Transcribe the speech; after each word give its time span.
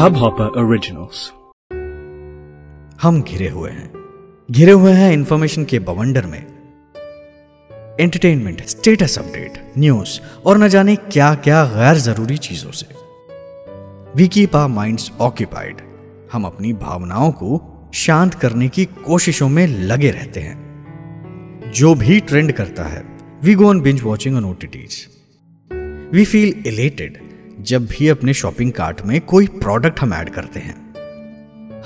Hubhopper 0.00 0.48
Originals. 0.56 1.30
हम 3.02 3.22
घिरे 3.22 3.48
हुए 3.48 3.70
हैं। 3.70 3.92
घिरे 4.50 4.72
हुए 4.72 4.92
हैं 4.92 5.12
इंफॉर्मेशन 5.12 5.64
के 5.64 5.78
बवंडर 5.78 6.26
में। 6.26 6.46
एंटरटेनमेंट 8.00 8.66
स्टेटस 8.66 9.18
अपडेट 9.18 9.72
न्यूज़ 9.78 10.20
और 10.46 10.58
न 10.58 10.68
जाने 10.68 10.96
क्या 10.96 11.34
क्या 11.34 11.64
गैर 11.64 11.94
ज़रूरी 11.96 12.36
चीज़ों 12.36 12.70
से। 12.70 12.86
We 14.16 14.28
keep 14.28 14.56
our 14.56 14.68
minds 14.68 15.12
occupied 15.20 15.76
हम 16.32 16.44
अपनी 16.44 16.72
भावनाओं 16.72 17.32
को 17.32 17.62
शांत 17.94 18.34
करने 18.34 18.68
की 18.68 18.84
कोशिशों 18.84 19.48
में 19.48 19.66
लगे 19.66 20.10
रहते 20.10 20.40
हैं। 20.40 20.70
जो 21.74 21.94
भी 21.94 22.20
ट्रेंड 22.20 22.52
करता 22.52 22.84
है 22.84 23.18
we 23.42 23.54
go 23.54 23.68
on 23.68 23.80
binge 23.80 24.02
watching 24.02 24.36
on 24.36 24.44
OTTs 24.44 25.08
we 26.12 26.24
feel 26.24 26.62
elated 26.66 27.29
जब 27.62 27.86
भी 27.86 28.08
अपने 28.08 28.34
शॉपिंग 28.34 28.72
कार्ट 28.72 29.00
में 29.06 29.20
कोई 29.20 29.46
प्रोडक्ट 29.46 30.00
हम 30.00 30.14
ऐड 30.14 30.30
करते 30.30 30.60
हैं, 30.60 30.74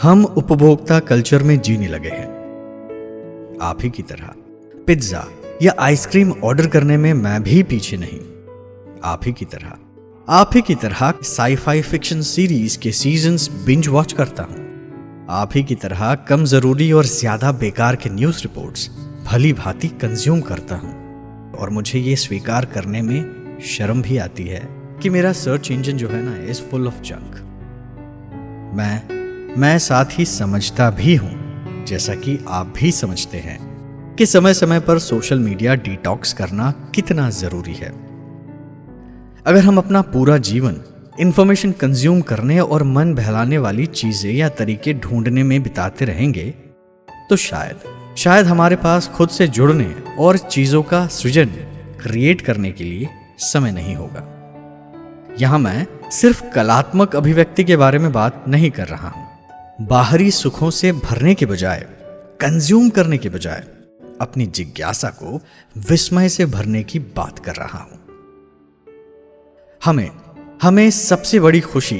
हम 0.02 0.24
उपभोक्ता 0.24 0.98
कल्चर 1.00 1.42
में 1.42 1.58
जीने 1.60 1.88
लगे 1.88 2.08
हैं। 2.08 2.28
आप 3.62 3.78
ही 3.82 3.90
की 3.90 4.02
तरह 4.02 4.34
पिज्जा 4.86 5.24
या 5.62 5.74
आइसक्रीम 5.80 6.32
ऑर्डर 6.44 6.66
करने 6.66 6.96
में 6.96 7.12
मैं 7.14 7.42
भी 7.42 7.62
पीछे 7.62 7.96
नहीं। 7.96 8.20
आप 9.04 9.26
ही 9.26 9.32
की 9.32 9.44
तरह, 9.44 9.72
आप 10.28 10.50
ही 10.54 10.62
की 10.62 10.74
तरह 10.74 11.12
साईफाई 11.22 11.82
फिक्शन 11.82 12.20
सीरीज़ 12.22 12.78
के 12.78 12.92
सीजन्स 12.92 13.48
बिंज 13.66 13.88
वॉच 13.88 14.12
करता 14.12 14.42
हूँ। 14.42 14.62
आप 15.30 15.50
ही 15.54 15.62
की 15.62 15.74
तरह 15.74 16.14
कम 16.28 16.44
ज़रूरी 16.44 16.90
और 16.92 17.04
ज़्यादा 17.06 17.52
बेकार 17.52 17.96
के 17.96 18.10
न्यूज़ 18.10 18.42
रिपोर्ट्स 18.42 18.88
भली 19.26 19.52
भांति 19.52 19.88
कंज्यूम 20.02 20.40
करता 20.40 20.76
हूँ। 20.76 21.02
और 21.54 21.70
मुझे 21.70 21.98
ये 21.98 22.16
स्वीकार 22.16 22.64
करने 22.64 23.02
में 23.02 23.60
शर्म 23.66 24.02
भी 24.02 24.18
आती 24.18 24.46
है 24.46 24.62
कि 25.02 25.10
मेरा 25.10 25.32
सर्च 25.32 25.70
इंजन 25.70 25.96
जो 25.96 26.08
है 26.08 26.22
ना 26.22 26.36
इज़ 26.50 26.60
फुल 26.62 26.86
ऑफ़ 26.86 27.00
जंक 27.02 27.40
मैं 28.76 29.56
मैं 29.58 29.78
साथ 29.78 30.18
ही 30.18 30.24
समझता 30.24 30.90
भी 30.90 31.14
हूँ, 31.14 31.84
जैसा 31.86 32.14
कि 32.14 32.38
आप 32.48 32.72
भी 32.76 32.90
समझते 32.92 33.38
हैं, 33.38 33.58
कि 34.16 34.26
समय 34.26 34.54
समय 34.54 34.80
पर 34.80 34.98
सोशल 34.98 35.38
मीडिया 35.38 35.74
डिटॉक्स 35.74 36.32
करना 36.32 36.70
कितना 36.94 37.28
ज़रूरी 37.30 37.74
है। 37.74 37.90
अगर 39.46 39.64
हम 39.64 39.78
अपना 39.78 40.02
पूरा 40.02 40.38
जीवन 40.38 40.80
इंफॉर्मेशन 41.20 41.72
कंज्यूम 41.72 42.20
करने 42.20 42.58
और 42.60 42.82
मन 42.82 43.14
बहलाने 43.14 43.58
वाली 43.58 43.86
चीज़ें 43.86 44.32
या 44.32 44.48
तरीके 44.48 44.94
ढूँढने 44.94 45.42
में 45.42 45.62
बिताते 45.62 46.04
रहेंगे 46.04 46.54
तो 47.30 47.36
शायद 47.36 48.14
शायद 48.18 48.46
हमारे 48.46 48.76
पास 48.76 49.08
खुद 49.08 49.28
से 49.28 49.46
जुड़ने 49.48 49.94
और 50.18 50.38
चीज़ों 50.38 50.82
का 50.82 51.06
सृजन 51.06 51.46
क्रिएट 52.02 52.40
करने 52.40 52.70
के 52.72 52.84
लिए 52.84 53.08
समय 53.38 53.72
नहीं 53.72 53.94
होगा। 53.96 54.30
यहाँ 55.40 55.58
मैं 55.58 56.10
सिर्फ़ 56.10 56.44
कलात्मक 56.50 57.16
अभिव्यक्ति 57.16 57.64
के 57.64 57.76
बारे 57.76 57.98
में 57.98 58.12
बात 58.12 58.44
नहीं 58.48 58.70
कर 58.70 58.88
रहा 58.88 59.08
हूँ। 59.08 59.28
बाहरी 59.86 60.30
सुखों 60.30 60.70
से 60.70 60.92
भरने 60.92 61.34
के 61.34 61.46
बजाय 61.46 61.86
कंज्यूम 62.40 62.90
करने 62.90 63.18
के 63.18 63.28
बजाय, 63.28 63.64
अपनी 64.20 64.46
जिज्ञासा 64.46 65.08
को 65.08 65.40
विस्मय 65.76 66.28
से 66.28 66.46
भरने 66.46 66.82
की 66.82 66.98
बात 66.98 67.38
कर 67.38 67.54
रहा 67.54 67.78
हूँ। 67.78 67.98
हमें 69.84 70.10
हमें 70.62 70.90
सबसे 70.90 71.40
बड़ी 71.40 71.60
खुशी 71.60 71.98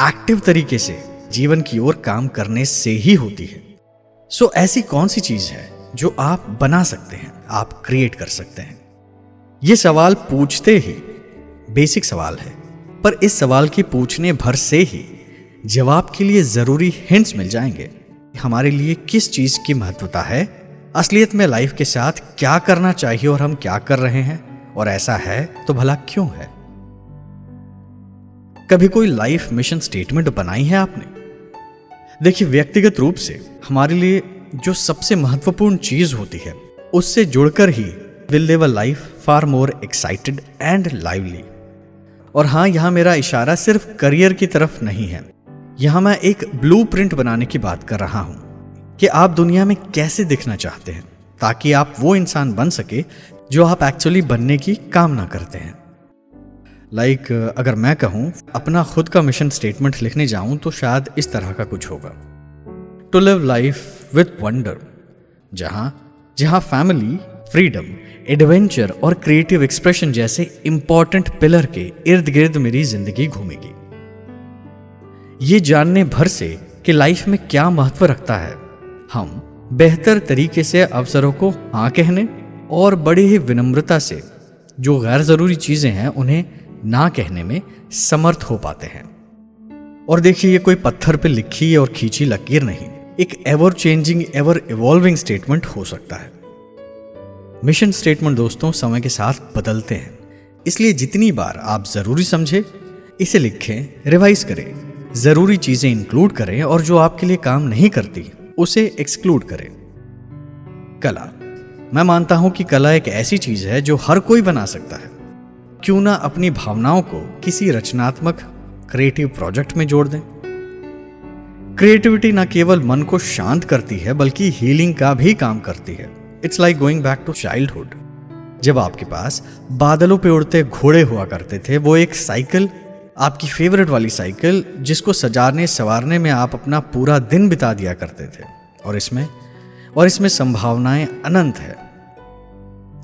एक्टिव 0.00 0.40
तरीके 0.40 0.78
से 0.78 1.04
जीवन 1.32 1.60
की 1.60 1.78
ओर 1.78 1.94
काम 1.94 2.28
करने 2.28 2.64
से 2.64 2.90
ही 2.90 3.14
होती 3.14 3.46
है। 3.46 3.76
सो 4.30 4.52
ऐसी 4.56 4.82
कौन 4.82 5.08
सी 5.08 5.20
चीज़ 5.20 5.50
है 5.50 5.90
जो 5.94 6.16
आप 6.18 6.58
बना 6.60 6.82
सकते 6.82 7.16
हैं, 7.16 7.32
आप 7.50 7.82
क्रिएट 7.86 8.14
कर 8.14 8.26
सकते 8.26 8.62
हैं? 8.62 8.80
ये 9.64 9.76
सवाल 9.76 10.14
पूछते 10.14 10.78
ही 10.78 10.92
बेसिक 11.70 12.04
सवाल 12.04 12.38
है 12.38 12.63
पर 13.04 13.12
इस 13.22 13.32
सवाल 13.32 13.68
के 13.68 13.82
पूछने 13.82 14.32
भर 14.32 14.54
से 14.54 14.78
ही 14.78 15.04
जवाब 15.66 16.12
के 16.18 16.24
लिए 16.24 16.42
ज़रूरी 16.42 16.94
हिंट्स 17.10 17.36
मिल 17.36 17.48
जाएँगे 17.48 17.90
हमारे 18.42 18.70
लिए 18.70 18.94
किस 18.94 19.30
चीज़ 19.32 19.58
की 19.66 19.74
महत्वता 19.74 20.22
है, 20.22 20.44
असलियत 20.96 21.34
में 21.34 21.46
लाइफ 21.46 21.72
के 21.72 21.84
साथ 21.84 22.12
क्या 22.38 22.58
करना 22.58 22.92
चाहिए 22.92 23.26
और 23.26 23.42
हम 23.42 23.54
क्या 23.54 23.78
कर 23.78 23.98
रहे 23.98 24.22
हैं, 24.22 24.72
और 24.74 24.88
ऐसा 24.88 25.16
है 25.16 25.54
तो 25.66 25.74
भला 25.74 25.94
क्यों 25.94 26.26
है? 26.26 26.46
कभी 28.70 28.88
कोई 28.88 29.06
लाइफ 29.06 29.52
मिशन 29.52 29.78
स्टेटमेंट 29.78 30.34
बनाई 30.36 30.64
है 30.64 30.76
आपने? 30.76 31.04
देखिए, 32.22 32.48
व्यक्तिगत 32.48 33.00
रूप 33.00 33.14
से 33.14 33.40
हमारे 33.68 33.94
लिए 33.94 34.22
जो 34.54 34.72
सबसे 34.72 35.16
महत्वपूर्ण 35.16 35.76
चीज़ 35.76 36.14
होती 36.14 36.38
है, 36.38 36.54
उससे 36.94 37.24
जुड़कर 37.24 37.68
ही 37.68 37.84
will 38.30 38.42
live 38.42 38.64
a 38.64 38.66
life 38.66 39.20
far 39.24 39.46
more 39.46 39.80
excited 39.84 40.40
and 40.62 40.90
lively 40.92 41.44
और 42.34 42.46
हाँ 42.46 42.68
यहाँ 42.68 42.90
मेरा 42.90 43.14
इशारा 43.14 43.54
सिर्फ़ 43.54 43.96
करियर 43.96 44.32
की 44.32 44.46
तरफ़ 44.46 44.84
नहीं 44.84 45.08
है। 45.08 45.30
यहाँ 45.80 46.00
मैं 46.00 46.16
एक 46.16 46.44
ब्लू 46.54 46.84
बनाने 46.94 47.46
की 47.46 47.58
बात 47.58 47.84
कर 47.84 48.00
रहा 48.00 48.20
हूँ 48.20 48.44
कि 49.00 49.06
आप 49.06 49.30
दुनिया 49.30 49.64
में 49.64 49.76
कैसे 49.76 50.24
दिखना 50.24 50.56
चाहते 50.56 50.92
हैं 50.92 51.04
ताकि 51.40 51.72
आप 51.72 51.94
वो 52.00 52.16
इंसान 52.16 52.52
बन 52.52 52.70
सके 52.70 53.04
जो 53.52 53.64
आप 53.64 53.82
एक्चुअली 53.82 54.22
बनने 54.22 54.58
की 54.58 54.74
कामना 54.74 55.24
करते 55.26 55.58
हैं। 55.58 55.74
लाइक 56.92 57.20
like, 57.20 57.58
अगर 57.58 57.74
मैं 57.74 57.96
कहूँ 57.96 58.32
अपना 58.54 58.84
खुद 58.84 59.08
का 59.08 59.22
मिशन 59.22 59.48
स्टेटमेंट 59.48 59.96
लिखने 60.02 60.26
जाऊँ 60.26 60.56
तो 60.56 60.70
शायद 60.70 61.04
इस 61.18 61.32
तरह 61.32 61.52
का 61.52 61.64
कुछ 61.64 61.90
होगा। 61.90 62.10
To 63.12 63.18
live 63.18 63.44
life 63.44 64.08
with 64.14 64.24
wonder 64.40 64.76
जहाँ 65.54 66.10
जहाँ 66.38 66.60
फैमिली 66.60 67.20
फ्रीडम 67.54 67.84
एडवेंचर 68.28 68.90
और 69.04 69.14
क्रिएटिव 69.14 69.62
एक्सप्रेशन 69.62 70.12
जैसे 70.12 70.46
इंपॉर्टेंट 70.66 71.28
पिलर 71.40 71.66
के 71.66 71.82
इर्द 72.06 72.28
गिर्द 72.28 72.56
मेरी 72.56 72.82
ज़िंदगी 72.84 73.26
घूमेगी। 73.26 73.70
ये 75.46 75.60
जानने 75.60 76.04
भर 76.04 76.28
से 76.28 76.48
कि 76.86 76.92
लाइफ 76.92 77.28
में 77.28 77.38
क्या 77.48 77.68
महत्व 77.70 78.04
रखता 78.04 78.36
है। 78.36 78.54
हम 79.12 79.30
बेहतर 79.72 80.18
तरीके 80.18 80.62
से 80.62 80.82
अवसरों 80.82 81.32
को 81.32 81.50
हाँ 81.74 81.90
कहने 81.90 82.28
और 82.70 82.96
बड़ी 82.96 83.26
ही 83.28 83.38
विनम्रता 83.38 83.98
से 83.98 84.22
जो 84.78 84.98
गैर 85.00 85.22
ज़रूरी 85.22 85.54
चीज़ें 85.56 85.90
हैं, 85.90 86.08
उन्हें 86.08 86.44
ना 86.84 87.08
कहने 87.08 87.44
में 87.44 87.60
समर्थ 87.92 88.42
हो 88.42 88.56
पाते 88.58 88.86
हैं। 88.86 90.06
और 90.08 90.20
देखिए, 90.20 90.52
ये 90.52 90.58
कोई 90.58 90.74
पत्थर 90.74 91.16
पे 91.16 91.28
लिखी 91.28 91.76
और 91.76 91.92
खींची 91.96 92.24
लकीर 92.24 92.62
नहीं। 92.62 92.88
एक 93.20 93.42
ever 93.46 93.72
changing 93.72 94.24
ever 94.34 94.62
evolving 94.70 95.16
statement 95.16 95.66
हो 95.66 95.84
सकता 95.84 96.16
है। 96.16 96.43
मिशन 97.64 97.90
स्टेटमेंट 97.90 98.36
दोस्तों 98.36 98.72
समय 98.72 99.00
के 99.00 99.08
साथ 99.08 99.32
बदलते 99.56 99.94
हैं। 99.94 100.18
इसलिए 100.66 100.92
जितनी 100.92 101.32
बार 101.32 101.60
आप 101.62 101.84
ज़रूरी 101.84 102.24
समझे, 102.24 102.64
इसे 103.20 103.38
लिखें, 103.38 104.10
रिवाइज 104.10 104.44
करें, 104.44 104.74
ज़रूरी 105.14 105.56
चीज़ें 105.56 105.90
इंक्लूड 105.90 106.32
करें 106.32 106.62
और 106.62 106.82
जो 106.82 106.96
आपके 106.96 107.26
लिए 107.26 107.36
काम 107.36 107.62
नहीं 107.62 107.90
करती, 107.90 108.32
उसे 108.58 108.96
एक्सक्लूड 109.00 109.44
करें। 109.44 109.68
कला। 111.02 111.32
मैं 111.94 112.02
मानता 112.02 112.36
हूँ 112.36 112.50
कि 112.50 112.64
कला 112.64 112.92
एक 112.92 113.08
ऐसी 113.08 113.38
चीज़ 113.38 113.66
है 113.66 113.80
जो 113.80 113.96
हर 113.96 114.18
कोई 114.18 114.42
बना 114.42 114.64
सकता 114.64 114.96
है। 114.96 115.10
क्यों 115.84 116.00
ना 116.00 116.14
अपनी 116.14 116.50
भावनाओं 116.50 117.02
को 117.02 117.40
किसी 117.44 117.70
रचनात्मक 117.70 118.40
क्रिएटिव 118.90 119.28
प्रोजेक्ट 119.28 119.76
में 119.76 119.86
जोड़ 119.86 120.08
दें। 120.08 120.20
क्रिएटिविटी 121.78 122.32
न 122.32 122.44
केवल 122.44 122.82
मन 122.82 123.02
को 123.02 123.18
शांत 123.18 123.64
करती 123.64 123.98
है, 123.98 124.12
बल्कि 124.12 124.50
हीलिंग 124.50 124.94
का 124.94 125.14
भी 125.14 125.34
काम 125.34 125.60
करती 125.60 125.92
है। 125.92 126.23
It's 126.44 126.60
like 126.60 126.78
going 126.78 127.02
back 127.02 127.18
to 127.26 127.32
childhood 127.32 127.94
जब 128.62 128.78
आपके 128.78 129.04
पास 129.04 129.60
बादलों 129.72 130.18
पे 130.18 130.28
उड़ते 130.28 130.62
घोड़े 130.62 131.02
हुआ 131.02 131.24
करते 131.24 131.58
थे, 131.58 131.76
वो 131.76 131.96
एक 131.96 132.14
साइकिल 132.14 132.68
आपकी 133.18 133.48
फेवरेट 133.48 133.88
वाली 133.88 134.08
साइकिल 134.08 134.64
जिसको 134.78 135.12
सजाने, 135.12 135.66
संवारने 135.66 136.18
में 136.18 136.30
आप 136.30 136.54
अपना 136.54 136.80
पूरा 136.80 137.18
दिन 137.18 137.48
बिता 137.48 137.74
दिया 137.74 137.94
करते 137.94 138.26
थे। 138.26 138.44
और 138.84 138.96
इसमें 138.96 139.28
और 139.96 140.06
इसमें 140.06 140.28
संभावनाएँ 140.28 141.06
अनंत 141.24 141.58
है। 141.58 141.76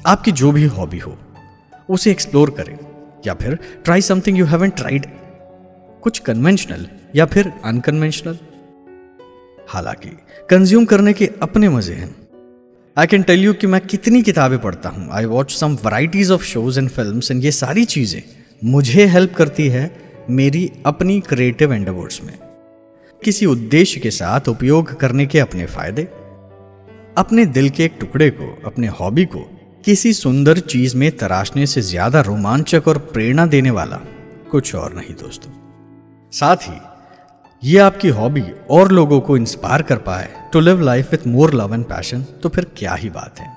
आपकी 0.06 0.32
जो 0.32 0.52
भी 0.52 0.66
हॉबी 0.66 0.98
हो, 0.98 1.18
उसे 1.90 2.10
एक्सप्लोर 2.10 2.50
करें, 2.50 2.78
या 3.26 3.34
फिर 3.34 3.58
try 3.84 4.00
something 4.00 4.38
you 4.38 4.46
haven't 4.46 4.70
tried 4.70 5.06
कुछ 6.02 6.18
कन्वेंशनल 6.18 6.86
या 7.16 7.26
फिर 7.26 7.52
अनकन्वेंशनल 7.64 8.38
हालाँकि 9.68 10.08
कंज्यूम 10.50 10.84
करने 10.84 11.12
के 11.12 11.30
अपने 11.42 11.68
मज़े 11.68 11.94
हैं। 11.94 12.19
आई 13.00 13.06
कैन 13.06 13.22
टेल 13.22 13.44
यू 13.44 13.52
कि 13.52 13.66
मैं 13.66 13.80
कितनी 13.80 14.20
किताबें 14.22 14.58
पढ़ता 14.60 14.88
हूँ। 14.88 15.08
I 15.12 15.24
watch 15.24 15.52
some 15.52 15.76
varieties 15.84 16.30
of 16.30 16.42
shows 16.44 16.78
and 16.80 16.88
film 16.88 17.20
and 17.30 17.44
ये 17.44 17.50
सारी 17.50 17.84
चीज़ें 17.84 18.22
मुझे 18.62 19.04
हेल्प 19.06 19.34
करती 19.34 19.68
है 19.68 19.84
मेरी 20.30 20.70
अपनी 20.86 21.18
क्रिएटिव 21.20 21.72
एंडवर्ड्स 21.72 22.22
में। 22.22 22.32
किसी 23.22 23.46
उद्देश्य 23.46 24.00
के 24.00 24.10
साथ 24.10 24.48
उपयोग 24.48 24.94
करने 25.00 25.26
के 25.26 25.38
अपने 25.38 25.66
फ़ायदे, 25.66 26.02
अपने 27.18 27.46
दिल 27.46 27.70
के 27.70 27.84
एक 27.84 27.96
टुकड़े 28.00 28.30
को, 28.30 28.52
अपने 28.66 28.88
हॉबी 28.90 29.24
को 29.24 29.48
किसी 29.84 30.12
सुंदर 30.12 30.58
चीज़ 30.58 30.96
में 30.96 31.10
तराशने 31.16 31.66
से 31.66 31.82
ज़्यादा 31.82 32.20
रोमांचक 32.20 32.88
और 32.88 32.98
प्रेरणा 33.14 33.46
देने 33.46 33.70
वाला 33.70 34.00
कुछ 34.50 34.74
और 34.74 34.94
नहीं 34.94 35.14
दोस्तों। 35.14 35.52
साथ 36.32 36.68
ही 36.68 36.78
ये 37.62 37.78
आपकी 37.78 38.08
हॉबी 38.08 38.42
और 38.70 38.92
लोगों 38.92 39.20
को 39.20 39.36
इंस्पायर 39.36 39.82
कर 39.82 39.96
पाए। 39.96 40.28
To 40.52 40.60
live 40.60 40.80
life 40.80 41.10
with 41.10 41.26
more 41.26 41.54
love 41.54 41.74
and 41.74 41.84
passion 41.84 42.22
तो 42.22 42.48
फिर 42.48 42.66
क्या 42.76 42.94
ही 42.94 43.10
बात 43.10 43.40
है। 43.40 43.56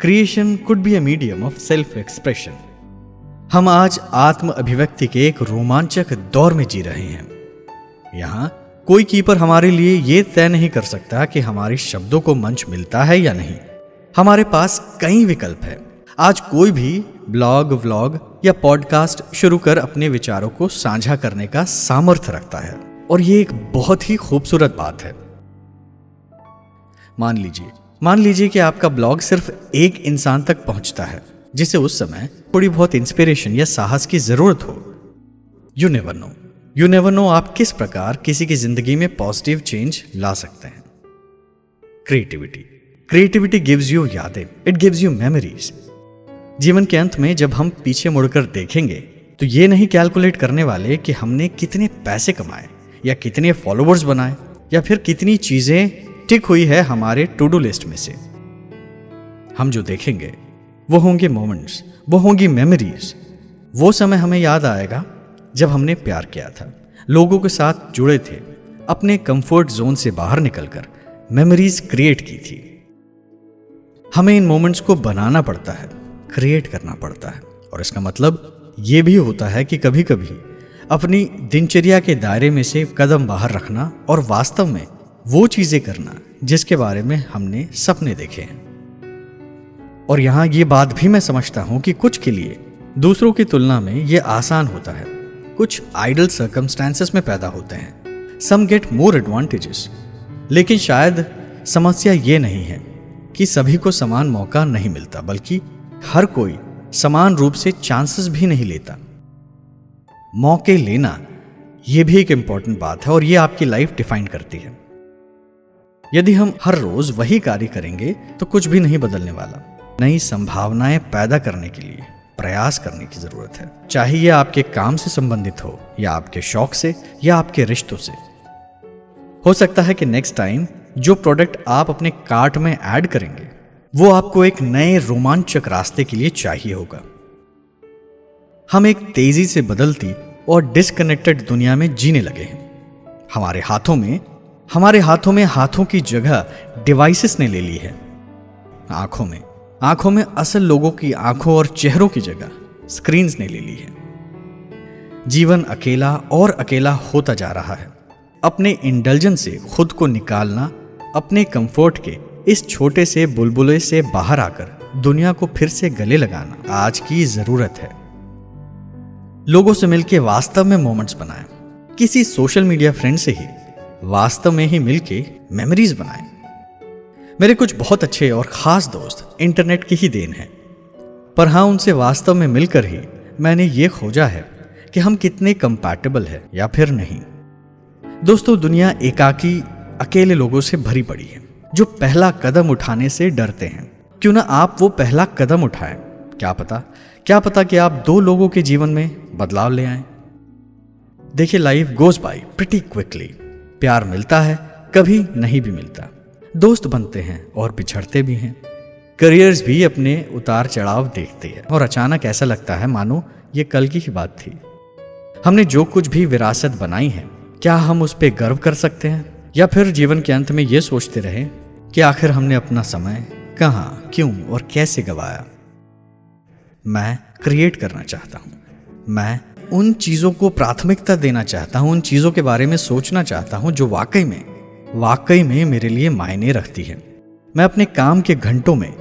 Creation 0.00 0.56
could 0.56 0.78
be 0.78 0.94
a 0.94 1.00
medium 1.00 1.42
of 1.44 1.58
self 1.58 1.96
expression 1.96 2.52
हम 3.52 3.68
आज 3.68 4.00
आत्म 4.12 4.48
अभिव्यक्ति 4.48 5.06
के 5.06 5.26
एक 5.26 5.42
रोमांचक 5.42 6.12
दौर 6.12 6.54
में 6.54 6.66
जी 6.66 6.82
रहे 6.82 7.02
हैं। 7.02 7.26
यहाँ, 8.14 8.48
कोई 8.86 9.04
कीपर 9.04 9.36
हमारे 9.36 9.70
लिए 9.70 9.96
यह 9.96 10.22
तय 10.34 10.48
नहीं 10.48 10.68
कर 10.68 10.82
सकता 10.82 11.24
कि 11.24 11.40
हमारे 11.40 11.76
शब्दों 11.76 12.20
को 12.20 12.34
मंच 12.34 12.64
मिलता 12.68 13.04
है 13.04 13.20
या 13.20 13.32
नहीं। 13.32 13.56
हमारे 14.16 14.44
पास 14.44 14.98
कई 15.00 15.24
विकल्प 15.24 15.64
है। 15.64 15.78
आज 16.18 16.40
कोई 16.40 16.72
भी 16.72 17.04
ब्लॉग 17.28 17.72
व्लॉग 17.72 18.33
या 18.44 18.52
पॉडकास्ट 18.52 19.34
शुरू 19.34 19.58
कर 19.58 19.78
अपने 19.78 20.08
विचारों 20.08 20.48
को 20.48 20.68
साझा 20.68 21.16
करने 21.16 21.46
का 21.46 21.64
सामर्थ्य 21.64 22.32
रखता 22.32 22.58
है। 22.58 22.74
और 23.10 23.20
ये 23.20 23.40
एक 23.40 23.52
बहुत 23.72 24.10
ही 24.10 24.16
खूबसूरत 24.16 24.74
बात 24.78 25.02
है। 25.02 25.12
मान 27.20 27.38
लीजिए 27.38 27.66
मान 28.02 28.18
लीजिए 28.18 28.48
कि 28.48 28.58
आपका 28.58 28.88
ब्लॉग 28.88 29.20
सिर्फ़ 29.20 29.50
एक 29.74 29.96
इंसान 29.96 30.42
तक 30.42 30.64
पहुँचता 30.64 31.04
है, 31.04 31.22
जिसे 31.54 31.78
उस 31.78 31.98
समय 31.98 32.28
थोड़ी 32.54 32.68
बहुत 32.68 32.94
इंस्पिरेशन 32.94 33.52
या 33.52 33.64
साहस 33.64 34.06
की 34.06 34.18
ज़रूरत 34.18 34.62
हो। 34.62 34.74
You 35.78 35.88
never 35.88 36.14
know 36.14 36.32
you 36.76 36.86
never 36.86 37.10
know 37.10 37.28
आप 37.28 37.54
किस 37.54 37.72
प्रकार 37.72 38.16
किसी 38.16 38.46
की 38.46 38.56
ज़िंदगी 38.56 38.96
में 38.96 39.16
पॉजिटिव 39.16 39.58
चेंज 39.58 40.02
ला 40.16 40.34
सकते 40.34 40.68
हैं। 40.68 40.82
क्रिएटिविटी 42.06 42.60
क्रिएटिविटी 43.08 43.60
गिव्स 43.60 43.90
यू 43.90 44.06
यादें। 44.06 44.44
इट 44.66 44.76
गिव्स 44.76 45.02
यू 45.02 45.10
मेमोरीज 45.10 45.72
जीवन 46.60 46.84
के 46.84 46.96
अंत 46.96 47.18
में 47.18 47.34
जब 47.36 47.54
हम 47.54 47.70
पीछे 47.84 48.10
मुड़कर 48.10 48.42
देखेंगे 48.44 48.94
तो 49.40 49.46
ये 49.46 49.66
नहीं 49.68 49.86
कैलकुलेट 49.86 50.36
करने 50.36 50.64
वाले 50.64 50.96
कि 50.96 51.12
हमने 51.12 51.48
कितने 51.48 51.86
पैसे 52.04 52.32
कमाए, 52.32 52.68
या 53.06 53.14
कितने 53.14 53.52
फॉलोअर्स 53.52 54.02
बनाए, 54.02 54.34
या 54.72 54.80
फिर 54.80 54.98
कितनी 54.98 55.36
चीज़ें 55.36 55.90
टिक 56.28 56.46
हुई 56.46 56.64
है 56.64 56.80
हमारे 56.82 57.24
टू 57.38 57.46
डू 57.46 57.58
लिस्ट 57.58 57.86
में 57.86 57.96
से। 57.96 58.12
हम 59.58 59.70
जो 59.70 59.82
देखेंगे, 59.82 60.32
वो 60.88 60.98
होंगे 60.98 61.28
मोमेंट्स 61.28 61.82
वो 62.08 62.18
होंगी 62.18 62.48
मेमोरीज 62.48 63.14
वो 63.74 63.90
समय 63.92 64.16
हमें 64.16 64.38
याद 64.38 64.64
आएगा 64.64 65.04
जब 65.56 65.68
हमने 65.68 65.94
प्यार 65.94 66.26
किया 66.26 66.48
था, 66.50 66.72
लोगों 67.10 67.38
के 67.38 67.48
साथ 67.48 67.92
जुड़े 67.94 68.18
थे, 68.20 68.36
अपने 68.88 69.16
कंफर्ट 69.18 69.70
जोन 69.70 69.94
से 69.94 70.10
बाहर 70.10 70.40
निकलकर 70.40 70.86
मेमोरीज 71.32 71.80
क्रिएट 71.80 72.20
की 72.20 72.38
थी। 72.38 72.60
हमें 74.06 74.36
इन 74.36 74.46
मोमेंट्स 74.46 74.80
को 74.80 74.94
बनाना 74.94 75.42
पड़ता 75.42 75.72
है। 75.72 76.03
क्रिएट 76.34 76.66
करना 76.66 76.94
पड़ता 76.94 77.28
है। 77.28 77.40
और 77.72 77.80
इसका 77.80 78.00
मतलब 78.00 78.74
ये 78.78 79.02
भी 79.02 79.14
होता 79.14 79.48
है 79.48 79.64
कि 79.64 79.78
कभी 79.78 80.02
कभी 80.02 80.36
अपनी 80.90 81.24
दिनचर्या 81.52 82.00
के 82.00 82.14
दायरे 82.14 82.50
में 82.50 82.62
से 82.62 82.84
कदम 82.98 83.26
बाहर 83.26 83.52
रखना 83.52 83.92
और 84.08 84.20
वास्तव 84.20 84.66
में 84.66 84.86
वो 85.26 85.46
चीज़ें 85.46 85.80
करना 85.80 86.14
जिसके 86.44 86.76
बारे 86.76 87.02
में 87.02 87.16
हमने 87.32 87.68
सपने 87.74 88.14
देखे 88.14 88.42
हैं। 88.42 90.06
और 90.10 90.20
यहाँ 90.20 90.46
ये 90.46 90.64
बात 90.64 90.92
भी 90.92 91.08
मैं 91.08 91.20
समझता 91.20 91.62
हूँ 91.62 91.80
कि 91.80 91.92
कुछ 91.92 92.18
के 92.18 92.30
लिए 92.30 92.58
दूसरों 92.98 93.32
की 93.32 93.44
तुलना 93.44 93.80
में 93.80 93.94
यह 93.94 94.24
आसान 94.24 94.66
होता 94.66 94.92
है। 94.92 95.04
कुछ 95.56 95.82
आइडल 95.96 96.26
सर्कमस्टांसेस 96.26 97.14
में 97.14 97.22
पैदा 97.24 97.48
होते 97.48 97.76
हैं। 97.76 98.38
सम 98.40 98.66
गेट 98.66 98.92
मोर 98.92 99.16
एडवांटेजेस 99.16 99.88
लेकिन 100.50 100.78
शायद 100.78 101.24
समस्या 101.66 102.12
ये 102.12 102.38
नहीं 102.38 102.64
है 102.64 102.78
कि 103.36 103.46
सभी 103.46 103.76
को 103.76 103.90
समान 103.90 104.26
मौका 104.26 104.64
नहीं 104.64 104.88
मिलता, 104.88 105.20
बल्कि 105.20 105.60
हर 106.06 106.26
कोई 106.26 106.58
समान 106.92 107.36
रूप 107.36 107.52
से 107.52 107.72
चांसेस 107.72 108.28
भी 108.28 108.46
नहीं 108.46 108.64
लेता। 108.64 108.96
मौके 110.34 110.76
लेना 110.76 111.18
यह 111.88 112.04
भी 112.04 112.16
एक 112.16 112.30
इंपॉर्टेंट 112.30 112.78
बात 112.78 113.06
है 113.06 113.12
और 113.12 113.24
यह 113.24 113.42
आपकी 113.42 113.64
लाइफ 113.64 113.94
डिफाइन 113.96 114.26
करती 114.26 114.58
है। 114.58 114.78
यदि 116.14 116.32
हम 116.32 116.52
हर 116.64 116.78
रोज 116.78 117.10
वही 117.10 117.38
कार्य 117.38 117.66
करेंगे 117.66 118.12
तो 118.40 118.46
कुछ 118.46 118.66
भी 118.66 118.80
नहीं 118.80 118.98
बदलने 118.98 119.30
वाला। 119.30 119.78
नई 120.00 120.18
संभावनाएँ 120.18 120.98
पैदा 120.98 121.38
करने 121.38 121.68
के 121.68 121.82
लिए 121.82 122.02
प्रयास 122.38 122.78
करने 122.78 123.06
की 123.06 123.20
ज़रूरत 123.20 123.56
है। 123.56 123.70
चाहे 123.90 124.18
यह 124.18 124.36
आपके 124.36 124.62
काम 124.62 124.96
से 124.96 125.10
संबंधित 125.10 125.64
हो, 125.64 125.80
या 126.00 126.12
आपके 126.12 126.42
शौक 126.42 126.74
से, 126.74 126.94
या 127.24 127.36
आपके 127.36 127.64
रिश्तों 127.64 127.96
से। 127.96 128.12
हो 129.46 129.52
सकता 129.52 129.82
है 129.82 129.94
कि 129.94 130.06
नेक्स्ट 130.06 130.36
टाइम 130.36 130.66
जो 130.98 131.14
प्रोडक्ट 131.14 131.56
आप 131.68 131.90
अपने 131.90 132.10
कार्ट 132.10 132.58
में 132.58 132.76
ऐड 132.78 133.06
करेंगे 133.06 133.53
वो 133.96 134.10
आपको 134.10 134.44
एक 134.44 134.62
नए 134.62 134.98
रोमांचक 134.98 135.68
रास्ते 135.68 136.04
के 136.04 136.16
लिए 136.16 136.28
चाहिए 136.28 136.74
होगा। 136.74 137.02
हम 138.72 138.86
एक 138.86 138.96
तेज़ी 139.14 139.46
से 139.46 139.62
बदलती 139.62 140.14
और 140.48 140.72
डिसकनेक्टेड 140.72 141.48
दुनिया 141.48 141.76
में 141.76 141.94
जीने 141.94 142.20
लगे 142.20 142.42
हैं। 142.42 142.70
हमारे 143.34 143.60
हाथों 143.60 143.96
में, 143.96 144.20
हमारे 144.72 144.98
हाथों 144.98 145.32
में 145.32 145.44
हाथों 145.44 145.84
की 145.84 146.00
जगह 146.00 146.46
डिवाइसेस 146.86 147.40
ने 147.40 147.46
ले 147.46 147.60
ली 147.60 147.76
है। 147.76 148.00
आँखों 148.90 149.26
में 149.26 149.42
आँखों 149.82 150.10
में 150.10 150.24
असल 150.24 150.62
लोगों 150.62 150.90
की 150.90 151.12
आँखों 151.12 151.54
और 151.54 151.66
चेहरों 151.66 152.08
की 152.08 152.20
जगह 152.20 152.50
स्क्रीन 152.88 153.32
ने 153.40 153.48
ले 153.48 153.60
ली 153.60 153.76
है। 153.76 153.94
जीवन 155.28 155.62
अकेला 155.62 156.16
और 156.16 156.50
अकेला 156.50 156.92
होता 156.92 157.34
जा 157.34 157.50
रहा 157.50 157.74
है। 157.74 157.92
अपने 158.44 158.78
इंटेलिजेंस 158.84 159.40
से 159.40 159.50
खुद 159.50 159.92
को 159.92 160.06
निकालना, 160.06 160.70
अपने 161.16 161.44
कंफर्ट 161.44 161.98
के 162.04 162.18
इस 162.48 162.68
छोटे 162.68 163.04
से 163.04 163.26
बुलबुले 163.26 163.78
से 163.80 164.02
बाहर 164.02 164.40
आकर 164.40 164.92
दुनिया 164.96 165.32
को 165.32 165.46
फिर 165.46 165.68
से 165.68 165.90
गले 165.90 166.16
लगाना 166.16 166.74
आज 166.74 167.00
की 167.00 167.24
ज़रूरत 167.24 167.74
है। 167.78 167.90
लोगों 169.48 169.74
से 169.74 169.86
मिलकर 169.86 170.18
वास्तव 170.18 170.64
में 170.64 170.76
मोमेंट्स 170.76 171.14
बनाएँ। 171.14 171.44
किसी 171.98 172.24
सोशल 172.24 172.64
मीडिया 172.64 172.92
फ्रेंड 172.92 173.18
से 173.18 173.30
ही 173.30 173.46
वास्तव 174.04 174.52
में 174.52 174.66
ही 174.66 174.78
मिलके 174.78 175.26
मेमोरीज 175.52 175.92
बनाएँ। 175.92 176.30
मेरे 177.40 177.54
कुछ 177.54 177.74
बहुत 177.74 178.04
अच्छे 178.04 178.30
और 178.30 178.48
खास 178.52 178.88
दोस्त 178.88 179.36
इंटरनेट 179.40 179.84
की 179.84 179.94
ही 179.94 180.08
देन 180.08 180.32
है। 180.32 180.48
पर 181.36 181.48
हाँ 181.48 181.64
उनसे 181.64 181.92
वास्तव 181.92 182.34
में 182.34 182.46
मिलकर 182.46 182.84
ही 182.84 182.98
मैंने 183.40 183.64
ये 183.64 183.88
खोजा 183.88 184.26
है 184.26 184.50
कि 184.94 185.00
हम 185.00 185.16
कितने 185.16 185.54
कंपैटिबल 185.54 186.26
है 186.26 186.44
या 186.54 186.66
फिर 186.66 186.90
नहीं। 186.90 187.20
दोस्तों, 188.24 188.60
दुनिया 188.60 188.94
एकाकी 189.02 189.60
अकेले 190.00 190.34
लोगों 190.34 190.60
से 190.60 190.76
भरी 190.76 191.02
पड़ी 191.02 191.24
है। 191.24 191.43
जो 191.74 191.84
पहला 191.84 192.30
कदम 192.30 192.70
उठाने 192.70 193.08
से 193.08 193.30
डरते 193.30 193.66
हैं। 193.66 193.92
क्यों 194.22 194.32
ना 194.32 194.40
आप 194.40 194.76
वो 194.80 194.88
पहला 194.88 195.24
कदम 195.24 195.62
उठाएँ? 195.62 195.94
क्या 196.38 196.52
पता? 196.52 196.82
क्या 197.26 197.40
पता 197.40 197.62
कि 197.62 197.76
आप 197.76 198.02
दो 198.06 198.20
लोगों 198.20 198.48
के 198.48 198.62
जीवन 198.62 198.88
में 198.88 199.36
बदलाव 199.38 199.72
ले 199.72 199.84
आए? 199.84 200.04
देखिए 201.36 201.60
life 201.60 201.90
goes 201.90 202.18
by 202.18 202.38
pretty 202.38 202.80
quickly 202.80 203.30
प्यार 203.80 204.04
मिलता 204.04 204.40
है, 204.40 204.58
कभी 204.94 205.26
नहीं 205.36 205.60
भी 205.60 205.70
मिलता। 205.70 206.10
दोस्त 206.56 206.86
बनते 206.86 207.20
हैं 207.20 207.52
और 207.52 207.72
पिछड़ते 207.72 208.22
भी 208.22 208.34
हैं। 208.34 208.56
करियर्स 209.18 209.66
भी 209.66 209.82
अपने 209.82 210.26
उतार 210.34 210.66
चढ़ाव 210.66 211.06
देखते 211.14 211.48
हैं। 211.48 211.64
और 211.64 211.82
अचानक 211.82 212.24
ऐसा 212.24 212.46
लगता 212.46 212.74
है, 212.74 212.86
मानो 212.86 213.24
ये 213.54 213.64
कल 213.64 213.88
की 213.88 213.98
ही 213.98 214.12
बात 214.12 214.36
थी। 214.40 214.58
हमने 215.44 215.64
जो 215.64 215.84
कुछ 215.84 216.08
भी 216.08 216.26
विरासत 216.26 216.70
बनाई 216.80 217.08
है, 217.08 217.28
क्या 217.62 217.76
हम 217.76 218.02
उस 218.02 218.12
पर 218.12 218.30
गर्व 218.30 218.56
कर 218.56 218.74
सकते 218.74 219.08
हैं? 219.08 219.52
या 219.56 219.66
फिर 219.66 219.86
जीवन 219.86 220.20
के 220.20 220.32
अंत 220.32 220.52
में 220.52 220.64
ये 220.64 220.80
सोचते 220.80 221.20
रहे 221.20 221.63
कि 221.94 222.00
आखिर 222.00 222.30
हमने 222.30 222.54
अपना 222.54 222.82
समय 222.82 223.26
कहाँ, 223.58 224.10
क्यों 224.14 224.44
और 224.44 224.68
कैसे 224.72 225.02
गवाया? 225.02 225.44
मैं 226.86 227.18
क्रिएट 227.42 227.76
करना 227.76 228.02
चाहता 228.02 228.38
हूँ। 228.38 228.52
मैं 229.08 229.40
उन 229.72 229.92
चीज़ों 229.92 230.32
को 230.32 230.48
प्राथमिकता 230.48 231.16
देना 231.16 231.42
चाहता 231.42 231.78
हूँ, 231.78 231.90
उन 231.90 232.00
चीज़ों 232.00 232.32
के 232.32 232.42
बारे 232.42 232.66
में 232.66 232.76
सोचना 232.76 233.22
चाहता 233.22 233.56
हूँ 233.56 233.72
जो 233.72 233.86
वाकई 233.86 234.24
में 234.24 234.44
वाकई 234.94 235.42
में 235.42 235.64
मेरे 235.64 235.88
लिए 235.88 236.10
मायने 236.10 236.52
रखती 236.52 236.82
है। 236.82 237.02
मैं 237.56 237.64
अपने 237.64 237.84
काम 237.84 238.20
के 238.20 238.34
घंटों 238.34 238.74
में 238.74 238.92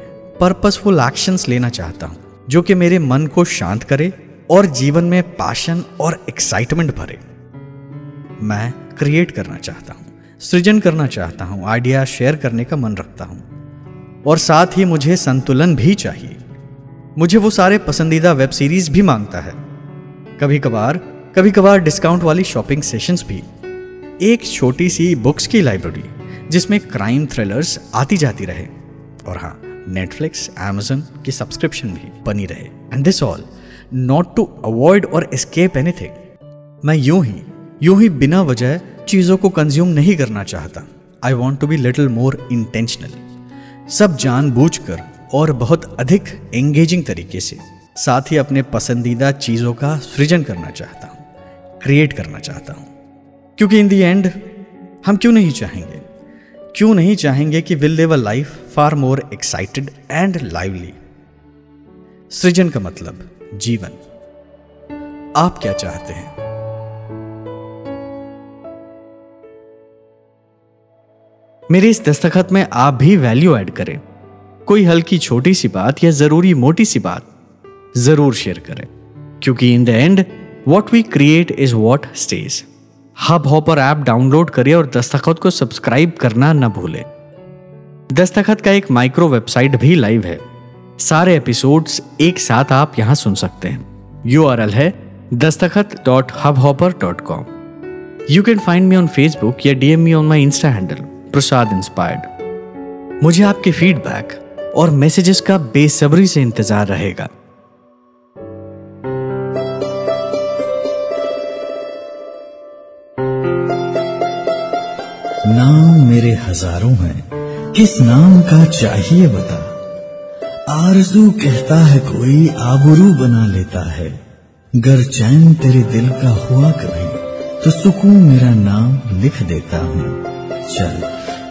पर्पसफुल 0.41 0.99
एक्शंस 0.99 1.47
लेना 1.49 1.69
चाहता 1.69 2.07
हूँ, 2.07 2.45
जो 2.49 2.61
कि 2.61 2.75
मेरे 2.75 2.99
मन 2.99 3.27
को 3.27 3.45
शांत 3.45 3.83
करे 3.83 4.13
और 4.49 4.65
जीवन 4.65 5.03
में 5.03 5.23
पैशन 5.23 5.83
और 6.01 6.25
एक्साइटमेंट 6.29 6.95
भरे। 6.95 7.19
मैं 8.41 8.73
क्रिएट 8.97 9.31
करना 9.31 9.57
चाहता 9.57 9.93
हूँ। 9.93 10.02
सृजन 10.39 10.79
करना 10.79 11.07
चाहता 11.07 11.45
हूँ, 11.45 11.65
आइडिया 11.65 12.05
शेयर 12.05 12.35
करने 12.35 12.63
का 12.63 12.75
मन 12.75 12.95
रखता 12.95 13.25
हूँ। 13.25 13.53
और 14.23 14.37
साथ 14.37 14.67
ही 14.77 14.85
मुझे 14.85 15.15
संतुलन 15.15 15.75
भी 15.75 15.95
चाहिए। 15.95 16.37
मुझे 17.17 17.37
वो 17.37 17.49
सारे 17.49 17.77
पसंदीदा 17.77 18.31
वेब 18.31 18.49
सीरीज़ 18.49 18.91
भी 18.91 19.01
माँगता 19.01 19.39
है। 19.39 19.53
कभी 20.39 20.59
कभार 20.59 20.97
कभी 21.35 21.51
कभार 21.51 21.79
डिस्काउंट 21.79 22.23
वाली 22.23 22.43
शॉपिंग 22.43 22.81
सेशंस 22.81 23.25
भी। 23.27 23.43
एक 24.21 24.45
छोटी 24.45 24.89
सी 24.89 25.15
बुक्स 25.15 25.47
की 25.47 25.61
लाइब्रेरी, 25.61 26.03
जिसमें 26.49 26.79
क्राइम 26.79 27.25
थ्रिलर्स 27.25 27.79
आती 27.95 28.17
जाती 28.17 28.45
रहे। 28.45 28.67
और 29.27 29.37
हाँ 29.37 29.61
नेटफ्लिक्स 29.89 30.51
एमेजन 30.59 31.03
की 31.25 31.31
सब्सक्रिप्शन 31.31 31.87
भी 31.87 32.11
बनी 32.25 32.45
रहे। 32.45 32.65
And 32.93 33.03
this 33.03 33.23
all 33.23 33.45
not 33.93 34.35
to 34.35 34.43
avoid 34.65 35.05
और 35.05 35.29
एस्केप 35.33 35.77
एनीथिंग 35.77 36.11
मैं 36.85 36.95
यूँ 36.95 37.25
ही 37.25 37.41
यूँ 37.83 38.01
ही 38.01 38.09
बिना 38.09 38.41
वजह 38.41 38.77
चीज़ों 39.07 39.37
को 39.37 39.49
कंज्यूम 39.49 39.87
नहीं 39.87 40.15
करना 40.17 40.43
चाहता। 40.43 40.81
I 41.23 41.33
want 41.33 41.59
to 41.59 41.67
be 41.67 41.77
little 41.77 42.07
more 42.09 42.47
intentional 42.51 43.89
सब 43.89 44.15
जानबूझकर 44.17 45.01
और 45.33 45.51
बहुत 45.53 45.95
अधिक 45.99 46.23
एंगेजिंग 46.55 47.03
तरीके 47.05 47.39
से, 47.39 47.57
साथ 47.95 48.31
ही 48.31 48.37
अपने 48.37 48.61
पसंदीदा 48.63 49.31
चीज़ों 49.31 49.73
का 49.73 49.95
सृजन 49.97 50.43
करना 50.43 50.69
चाहता 50.69 51.07
हूँ 51.07 51.79
क्रिएट 51.79 52.13
करना 52.13 52.39
चाहता 52.39 52.73
हूँ। 52.73 52.87
क्योंकि 53.57 53.79
इन 53.79 53.87
दी 53.87 53.99
एंड 53.99 54.31
हम 55.05 55.17
क्यों 55.17 55.31
नहीं 55.31 55.51
चाहेंगे? 55.51 56.01
क्यों 56.75 56.93
नहीं 56.95 57.15
चाहेंगे 57.15 57.61
कि 57.61 57.75
will 57.75 57.91
live 57.91 58.13
a 58.13 58.15
life 58.15 58.55
far 58.75 58.95
more 58.95 59.29
excited 59.33 59.89
and 60.11 60.39
lively 60.43 60.93
सृजन 62.31 62.69
का 62.69 62.79
मतलब 62.79 63.29
जीवन। 63.53 63.99
आप 65.37 65.59
क्या 65.61 65.73
चाहते 65.73 66.13
हैं? 66.13 66.42
मेरे 71.73 71.89
इस 71.89 72.01
दस्तखत 72.05 72.51
में 72.51 72.65
आप 72.73 72.93
भी 72.93 73.15
वैल्यू 73.17 73.55
ऐड 73.57 73.69
करें। 73.69 73.99
कोई 74.65 74.83
हल्की 74.83 75.17
छोटी 75.17 75.53
सी 75.53 75.67
बात 75.67 76.03
या 76.03 76.09
ज़रूरी 76.11 76.53
मोटी 76.53 76.85
सी 76.85 76.99
बात 76.99 77.25
ज़रूर 77.97 78.33
शेयर 78.33 78.59
करें। 78.59 78.85
क्योंकि 79.43 79.73
in 79.73 79.85
the 79.85 79.89
end 79.89 80.23
what 80.67 80.91
we 80.93 81.01
create 81.03 81.51
is 81.51 81.73
what 81.75 82.05
stage 82.15 82.63
Hubhopper 83.47 83.79
app 83.79 83.97
download 83.97 84.49
करें 84.49 84.73
और 84.73 84.89
दस्तखत 84.95 85.39
को 85.39 85.49
सब्सक्राइब 85.49 86.11
करना 86.11 86.51
न 86.53 86.67
भूलें। 86.67 87.03
दस्तखत 88.13 88.61
का 88.61 88.71
एक 88.71 88.91
माइक्रो 88.91 89.27
वेबसाइट 89.27 89.75
भी 89.75 89.95
लाइव 89.95 90.25
है। 90.25 90.39
सारे 90.99 91.35
एपिसोड्स 91.35 92.01
एक 92.21 92.39
साथ 92.39 92.71
आप 92.71 92.99
यहाँ 92.99 93.15
सुन 93.15 93.35
सकते 93.35 93.67
हैं। 93.67 94.21
यूआरएल 94.25 94.73
है 94.73 94.93
दस्तखत 95.33 95.95
dot 96.05 96.31
Hubhopper 96.57 96.93
dot 97.01 97.21
com 97.21 97.45
you 98.31 98.43
can 98.43 98.59
find 98.59 98.87
me 98.89 98.95
on 98.95 99.07
Facebook 99.07 99.65
या 99.65 99.73
DM 99.73 99.99
me 99.99 100.13
on 100.13 100.25
my 100.25 100.43
insta 100.43 100.69
handle 100.69 101.12
Prasad 101.33 101.71
inspired 101.73 103.21
मुझे 103.23 103.43
आपके 103.43 103.71
फीडबैक 103.71 104.73
और 104.77 104.89
मैसेजेस 105.03 105.39
का 105.41 105.57
बेसब्री 105.73 106.27
से 106.27 106.41
इंतज़ार 106.41 106.87
रहेगा। 106.87 107.27
नाम 115.47 116.07
मेरे 116.09 116.33
हज़ारों 116.41 116.91
हैं। 116.93 117.71
किस 117.73 117.99
नाम 118.01 118.39
का 118.41 118.63
चाहिए 118.65 119.27
बता? 119.27 119.59
आरज़ू 120.71 121.29
कहता 121.39 121.79
है 121.85 121.99
कोई 122.01 122.47
आबरू 122.65 123.13
बना 123.15 123.45
लेता 123.47 123.83
है। 123.91 124.09
गर 124.73 125.03
चैन 125.11 125.53
तेरे 125.53 125.83
दिल 125.91 126.09
का 126.21 126.35
हुआ 126.41 126.71
कभी 126.73 127.07
तो 127.63 127.71
सुकून 127.71 128.21
मेरा 128.23 128.53
नाम 128.53 129.19
लिख 129.21 129.41
देता 129.43 129.77
हूँ। 129.79 130.07
चल 130.65 131.22